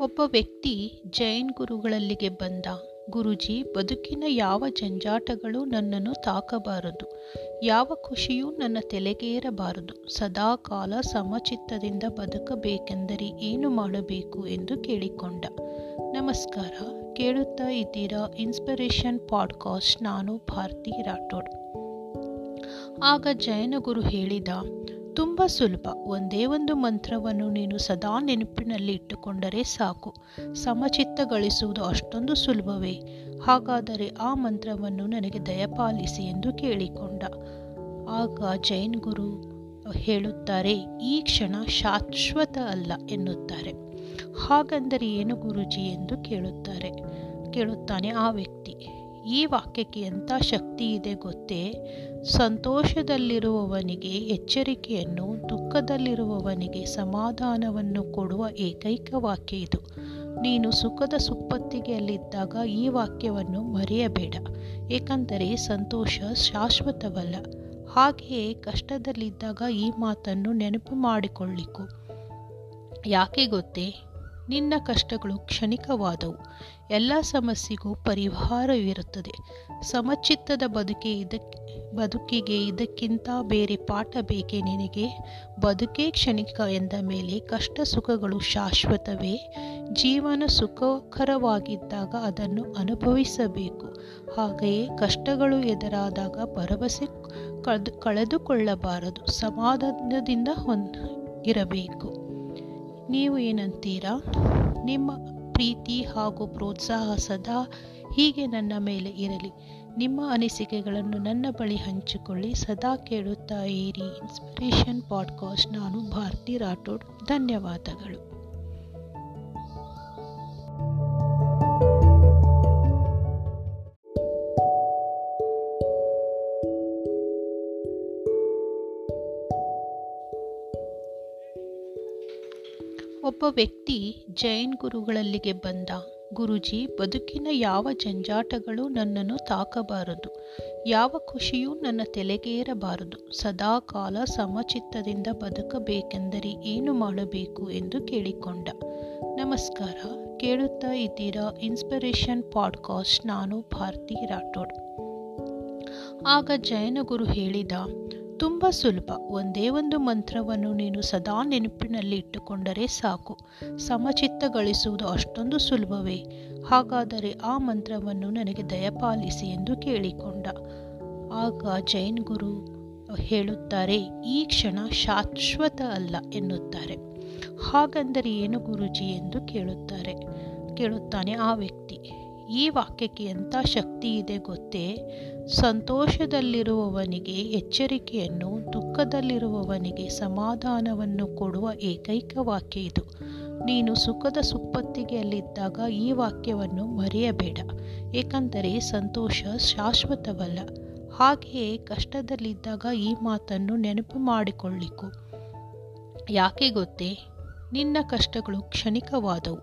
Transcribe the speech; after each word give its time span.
ಒಬ್ಬ 0.00 0.20
ವ್ಯಕ್ತಿ 0.26 1.02
ಜೈನ್ 1.06 1.50
ಗುರುಗಳಲ್ಲಿಗೆ 1.50 2.28
ಬಂದ. 2.28 2.66
ಗುರುಜಿ, 3.10 3.62
ಬದುಕಿನ 3.62 4.24
ಯಾವ 4.28 4.64
ಜಂಜಾಟಗಳು 4.68 5.64
ನನ್ನನ್ನು 5.64 6.14
ತಾಕಬಾರದು. 6.14 7.32
ಯಾವ 7.62 7.84
ಖುಷಿಯೂ 7.84 8.50
ನನ್ನ 8.50 8.78
ತಲೆಗೇರಬಾರದು. 8.90 10.14
ಸದಾ 10.14 10.56
ಕಾಲ 10.56 10.92
ಸಮಚಿತ್ತದಿಂದ 11.00 12.02
ಬದುಕಬೇಕೆಂದರೆ 12.08 13.44
ಏನು 13.44 13.70
ಮಾಡಬೇಕು 13.70 14.46
ಎಂದು 14.46 14.78
ಕೇಳಿಕೊಂಡ. 14.78 15.44
ನಮಸ್ಕಾರ. 16.00 16.72
ಕೇಳುತ್ತಾ 17.14 17.68
ಇದ್ದೀರಾ 17.68 18.34
ಇನ್ಸ್ಪಿರೇಷನ್ 18.38 19.28
ಪಾಡ್ಕಾಸ್ಟ್. 19.28 20.02
ನಾನು 20.02 20.36
ಭಾರತಿ 20.36 20.90
ರಾಠೋಡ್. 20.90 21.48
ಆಗ 23.02 23.26
ಜೈನ 23.32 23.74
ಗುರು 23.78 24.00
ಹೇಳಿದ 24.00 24.48
ತುಂಬ 25.16 25.42
ಸುಲಭ. 25.46 25.86
ಒಂದೇ 25.96 26.44
ಒಂದು 26.44 26.76
ಮಂತ್ರವನ್ನು 26.76 27.50
ನೀನು 27.50 27.78
ಸದಾ 27.78 28.20
ನೆನಪಿನಲ್ಲಿ 28.20 28.92
ಇಟ್ಟುಕೊಂಡರೆ 28.92 29.62
ಸಾಕು. 29.62 30.14
ಸಮಚಿತ್ತ 30.54 31.20
ಗಳಿಸುವುದು 31.24 31.84
ಅಷ್ಟೊಂದು 31.84 32.34
ಸುಲಭವೇ? 32.34 33.00
ಹಾಗಾದರೆ 33.42 34.08
ಆ 34.08 34.34
ಮಂತ್ರವನ್ನು 34.34 35.06
ನನಗೆ 35.06 35.46
ದಯಪಾಲಿಸಿ 35.46 36.22
ಎಂದು 36.22 36.52
ಕೇಳಿಕೊಂಡ. 36.52 37.22
ಆಗ 38.08 38.60
ಜೈನ್ 38.60 38.96
ಗುರು 38.96 39.28
ಹೇಳುತ್ತಾರೆ, 39.92 40.74
ಈ 41.02 41.20
ಕ್ಷಣ 41.20 41.56
ಶಾಶ್ವತ 41.68 42.58
ಅಲ್ಲ 42.58 42.92
ಎನ್ನುತ್ತಾರೆ. 43.10 43.72
ಹಾಗಂದರೆ 44.46 45.10
ಏನು 45.12 45.36
ಗುರುಜಿ 45.36 45.80
ಎಂದು 45.80 46.18
ಕೇಳುತ್ತಾರೆ, 46.18 46.90
ಕೇಳುತ್ತಾನೆ 47.52 48.08
ಆ 48.08 48.30
ವ್ಯಕ್ತಿ. 48.30 48.95
ಈ 49.26 49.46
ವಾಕ್ಯಕ್ಕೆ 49.46 50.00
ಎಂಥ 50.00 50.32
ಶಕ್ತಿ 50.42 50.92
ಇದೆ 50.92 51.14
ಗೊತ್ತೇ? 51.14 51.74
ಸಂತೋಷದಲ್ಲಿರುವವನಿಗೆ 52.24 54.08
ಎಚ್ಚರಿಕೆಯನ್ನು, 54.08 55.48
ದುಃಖದಲ್ಲಿರುವವನಿಗೆ 55.48 56.84
ಸಮಾಧಾನವನ್ನು 56.84 58.12
ಕೊಡುವ 58.12 58.46
ಏಕೈಕ 58.56 59.14
ವಾಕ್ಯ 59.16 59.56
ಇದು. 59.56 59.96
ನೀನು 60.40 60.70
ಸುಖದ 60.70 61.14
ಸುಪ್ಪತ್ತಿಗೆಯಲ್ಲಿದ್ದಾಗ 61.14 62.56
ಈ 62.68 62.88
ವಾಕ್ಯವನ್ನು 62.88 63.62
ಮರೆಯಬೇಡ. 63.62 64.34
ಏಕೆಂದರೆ 64.90 65.56
ಸಂತೋಷ 65.56 66.20
ಶಾಶ್ವತವಲ್ಲ. 66.34 67.36
ಹಾಗೆಯೇ 67.88 68.54
ಕಷ್ಟದಲ್ಲಿದ್ದಾಗ 68.54 69.62
ಈ 69.72 69.90
ಮಾತನ್ನು 69.98 70.52
ನೆನಪು 70.52 70.94
ಮಾಡಿಕೊಳ್ಳಿಕು. 70.94 71.88
ಯಾಕೆ 73.06 73.46
ಗೊತ್ತೇ? 73.46 73.94
ನಿನ್ನ 74.48 74.74
ಕಷ್ಟಗಳು 74.86 75.38
ಕ್ಷಣಿಕವಾದವು. 75.38 76.34
ಎಲ್ಲ 76.90 77.12
ಸಮಸ್ಯೆಗೂ 77.20 77.94
ಪರಿಹಾರವಿರುತ್ತದೆ. 77.94 79.32
ಸಮಚಿತ್ತದ 79.82 80.62
ಬದುಕೆ 80.66 81.18
ಇದಕ್ಕೆ 81.18 81.76
ಬದುಕಿಗೆ 81.96 82.66
ಇದಕ್ಕಿಂತ 82.66 83.28
ಬೇರೆ 83.42 83.76
ಪಾಠ 83.76 84.16
ಬೇಕೇ 84.20 84.60
ನಿನಗೆ? 84.60 85.08
ಬದುಕೇ 85.60 86.10
ಕ್ಷಣಿಕ 86.10 86.60
ಎಂದ 86.68 86.92
ಮೇಲೆ 87.02 87.38
ಕಷ್ಟ 87.38 87.80
ಸುಖಗಳು 87.80 88.38
ಶಾಶ್ವತವೇ? 88.38 89.54
ಜೀವನ 89.92 90.42
ಸುಖಕರವಾಗಿದ್ದಾಗ 90.46 92.14
ಅದನ್ನು 92.22 92.74
ಅನುಭವಿಸಬೇಕು. 92.78 93.86
ಹಾಗೆಯೇ 94.36 94.88
ಕಷ್ಟಗಳು 94.98 95.56
ಎದುರಾದಾಗ 95.56 96.56
ಭರವಸೆ 96.56 97.06
ಕಳೆದು, 97.64 97.92
ಕಳೆದುಕೊಳ್ಳಬಾರದು. 97.92 99.32
ಸಮಾಧಾನದಿಂದ 99.32 100.48
ಹೊಂದ, 100.54 100.96
ಇರಬೇಕು. 101.46 102.25
ನೀವು 103.10 103.38
ಏನಂತೀರಾ? 103.38 104.32
ನಿಮ್ಮ 104.84 105.12
ಪ್ರೀತಿ 105.52 106.02
ಹಾಗೂ 106.02 106.46
ಪ್ರೋತ್ಸಾಹ 106.46 107.14
ಸದಾ 107.14 107.70
ಹೀಗೆ 108.14 108.46
ನನ್ನ 108.46 108.72
ಮೇಲೆ 108.78 109.10
ಇರಲಿ. 109.10 109.50
ನಿಮ್ಮ 109.98 110.20
ಅನಿಸಿಕೆಗಳನ್ನು 110.30 111.18
ನನ್ನ 111.18 111.46
ಬಳಿ 111.50 111.76
ಹಂಚಿಕೊಳ್ಳಿ. 111.76 112.54
ಸದಾ 112.54 112.96
ಕೇಳುತ್ತಾ 112.96 113.62
ಇರಿ. 113.62 114.00
ಇನ್ಸ್ಪಿರೇಷನ್ 114.00 115.02
ಪಾಡ್ಕಾಸ್ಟ್ 115.08 115.72
ನಾನು 115.72 116.10
ಭಾರತಿ 116.10 116.56
ರಾಠೋಡ್. 116.56 117.04
ಧನ್ಯವಾದಗಳು. 117.26 118.35
ಒಬ್ಬ 133.26 133.44
ವ್ಯಕ್ತಿ 133.50 134.26
ಜೈನ್ 134.30 134.74
ಗುರುಗಳಲ್ಲಿಗೆ 134.74 135.52
ಬಂದ, 135.52 135.88
ಗುರುಜಿ, 136.34 136.86
ಬದುಕಿನ 137.00 137.46
ಯಾವ 137.50 137.88
ಜಂಜಾಟಗಳು 137.92 138.88
ನನ್ನನ್ನು 138.88 139.36
ತಾಕಬಾರದು. 139.36 140.56
ಯಾವ 140.86 141.08
ಖುಷಿಯೂ 141.08 141.74
ನನ್ನ 141.74 142.00
ತಲೆಗೇರಬಾರದು 142.04 143.36
ಸದಾ 143.38 143.80
ಕಾಲ 143.80 144.16
ಸಮಚಿತ್ತದಿಂದ 144.24 145.26
ಬದುಕಬೇಕೆಂದರೆ 145.32 146.68
ಏನು 146.68 146.92
ಮಾಡಬೇಕು? 146.92 147.70
ಎಂದು 147.70 148.04
ಕೇಳಿಕೊಂಡ. 148.04 148.68
ನಮಸ್ಕಾರ. 149.22 149.96
ಕೇಳುತ್ತಾ 150.36 150.92
ಇದ್ದೀರಾ 150.92 151.58
ಇನ್ಸ್ಪಿರೇಷನ್ 151.60 152.52
ಪಾಡ್ಕಾಸ್ಟ್. 152.52 153.26
ನಾನು 153.26 153.60
ಭಾರತಿ 153.60 154.14
ರಾಠೋಡ್. 154.14 154.72
ಆಗ 156.26 156.50
ಜೈನ 156.56 156.98
ಗುರು 157.00 157.24
ಹೇಳಿದ 157.24 157.72
ತುಂಬ 158.38 158.70
ಸುಲಭ. 158.70 159.10
ಒಂದೇ 159.18 159.68
ಒಂದು 159.68 159.98
ಮಂತ್ರವನ್ನು 159.98 160.74
ನೀನು 160.74 161.02
ಸದಾ 161.02 161.42
ನೆನಪಿನಲ್ಲಿ 161.42 162.16
ಇಟ್ಟುಕೊಂಡರೆ 162.16 162.86
ಸಾಕು. 162.86 163.38
ಸಮಚಿತ್ತ 163.76 164.44
ಗಳಿಸುವುದು 164.48 165.08
ಅಷ್ಟೊಂದು 165.08 165.58
ಸುಲಭವೇ? 165.58 166.16
ಹಾಗಾದರೆ 166.68 167.32
ಆ 167.44 167.58
ಮಂತ್ರವನ್ನು 167.58 168.30
ನನಗೆ 168.30 168.70
ದಯಪಾಲಿಸಿ 168.70 169.46
ಎಂದು 169.46 169.76
ಕೇಳಿಕೊಂಡ. 169.76 170.46
ಆಗ 171.32 171.84
ಜೈನ್ 171.84 172.18
ಗುರು 172.18 172.76
ಹೇಳುತ್ತಾರೆ, 173.20 173.98
ಈ 174.26 174.44
ಕ್ಷಣ 174.44 174.78
ಶಾಶ್ವತ 174.90 175.82
ಅಲ್ಲ 175.82 176.16
ಎನ್ನುತ್ತಾರೆ. 176.32 176.94
ಹಾಗಂದರೆ 177.70 178.34
ಏನು 178.34 178.58
ಗುರುಜಿ 178.58 179.04
ಎಂದು 179.04 179.46
ಕೇಳುತ್ತಾರೆ, 179.46 180.14
ಕೇಳುತ್ತಾನೆ 180.76 181.32
ಆ 181.32 181.54
ವ್ಯಕ್ತಿ. 181.54 181.98
ಈ 182.50 182.68
ವಾಕ್ಯಕ್ಕೆ 182.68 183.24
ಎಂಥ 183.24 183.56
ಶಕ್ತಿ 183.64 184.16
ಇದೆ 184.16 184.38
ಗೊತ್ತೇ? 184.38 184.98
ಸಂತೋಷದಲ್ಲಿರುವವನಿಗೆ 185.46 187.32
ಎಚ್ಚರಿಕೆಯನ್ನು, 187.32 188.72
ದುಃಖದಲ್ಲಿರುವವನಿಗೆ 188.72 190.08
ಸಮಾಧಾನವನ್ನು 190.08 191.36
ಕೊಡುವ 191.36 191.70
ಏಕೈಕ 191.80 192.36
ವಾಕ್ಯ 192.40 192.80
ಇದು. 192.80 193.02
ನೀನು 193.64 193.94
ಸುಖದ 193.94 194.36
ಸುಪ್ಪತ್ತಿಗೆಯಲ್ಲಿದ್ದಾಗ 194.40 195.80
ಈ 195.92 196.12
ವಾಕ್ಯವನ್ನು 196.12 196.86
ಮರೆಯಬೇಡ. 196.86 197.58
ಏಕೆಂದರೆ 198.14 198.80
ಸಂತೋಷ 198.80 199.44
ಶಾಶ್ವತವಲ್ಲ. 199.56 200.58
ಹಾಗೆಯೇ 201.14 201.76
ಕಷ್ಟದಲ್ಲಿದ್ದಾಗ 201.76 202.86
ಈ 202.96 203.14
ಮಾತನ್ನು 203.22 203.76
ನೆನಪು 203.76 204.18
ಮಾಡಿಕೊಳ್ಳಿಕು. 204.18 205.12
ಯಾಕೆ 206.30 206.70
ಗೊತ್ತೇ? 206.70 207.18
ನಿನ್ನ 207.72 207.96
ಕಷ್ಟಗಳು 208.08 208.62
ಕ್ಷಣಿಕವಾದವು. 208.62 209.58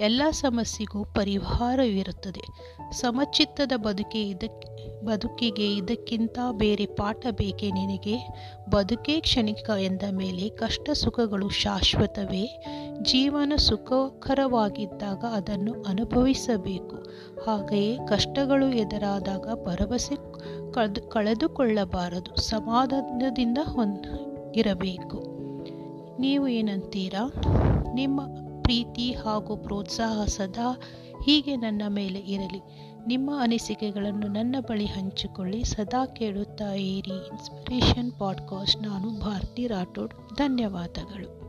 ಎಲ್ಲ 0.00 0.22
ಸಮಸ್ಯೆಗೂ 0.30 1.04
ಪರಿಹಾರವಿರುತ್ತದೆ. 1.04 2.40
ಸಮಚಿತ್ತದ 2.92 3.72
ಬದುಕೆ 3.76 4.28
ಇದಕ್ಕೆ 4.28 4.72
ಬದುಕಿಗೆ 5.04 5.74
ಇದಕ್ಕಿಂತ 5.74 6.38
ಬೇರೆ 6.52 6.86
ಪಾಠ 6.86 7.26
ಬೇಕೇ 7.30 7.70
ನಿನಗೆ? 7.70 8.18
ಬದುಕೇ 8.68 9.20
ಕ್ಷಣಿಕ 9.20 9.70
ಎಂದ 9.78 10.02
ಮೇಲೆ 10.10 10.48
ಕಷ್ಟ 10.48 10.90
ಸುಖಗಳು 10.90 11.48
ಶಾಶ್ವತವೇ? 11.48 12.64
ಜೀವನ 13.02 13.52
ಸುಖಕರವಾಗಿದ್ದಾಗ 13.56 15.24
ಅದನ್ನು 15.32 15.82
ಅನುಭವಿಸಬೇಕು. 15.82 16.96
ಹಾಗೆಯೇ 17.46 17.98
ಕಷ್ಟಗಳು 18.08 18.66
ಎದುರಾದಾಗ 18.66 19.64
ಭರವಸೆ 19.64 20.14
ಕಳೆದು, 20.72 21.08
ಕಳೆದುಕೊಳ್ಳಬಾರದು. 21.08 22.40
ಸಮಾಧಾನದಿಂದ 22.40 23.58
ಹೊಂದ, 23.62 24.06
ಇರಬೇಕು. 24.56 25.31
ನೀವು 26.18 26.48
ಏನಂತೀರಾ 26.48 27.32
ನಿಮ್ಮ 27.94 28.20
ಪ್ರೀತಿ 28.62 29.12
ಹಾಗೂ 29.12 29.56
ಪ್ರೋತ್ಸಾಹ 29.56 30.24
ಸದಾ 30.24 30.80
ಹೀಗೆ 31.24 31.56
ನನ್ನ 31.56 31.82
ಮೇಲೆ 31.88 32.18
ಇರಲಿ. 32.18 32.60
ನಿಮ್ಮ 33.06 33.30
ಅನಿಸಿಕೆಗಳನ್ನು 33.40 34.28
ನನ್ನ 34.28 34.56
ಬಳಿ 34.60 34.86
ಹಂಚಿಕೊಳ್ಳಿ. 34.86 35.64
ಸದಾ 35.64 36.06
ಕೇಳುತ್ತಾ 36.06 36.72
ಇರಿ. 36.72 37.26
ಇನ್ಸ್ಪಿರೇಷನ್ 37.26 38.12
ಪಾಡ್ಕಾಸ್ಟ್ 38.18 38.82
ನಾನು 38.82 39.20
ಭಾರತಿ 39.20 39.66
ರಾಠೋಡ್. 39.66 40.14
ಧನ್ಯವಾದಗಳು. 40.34 41.41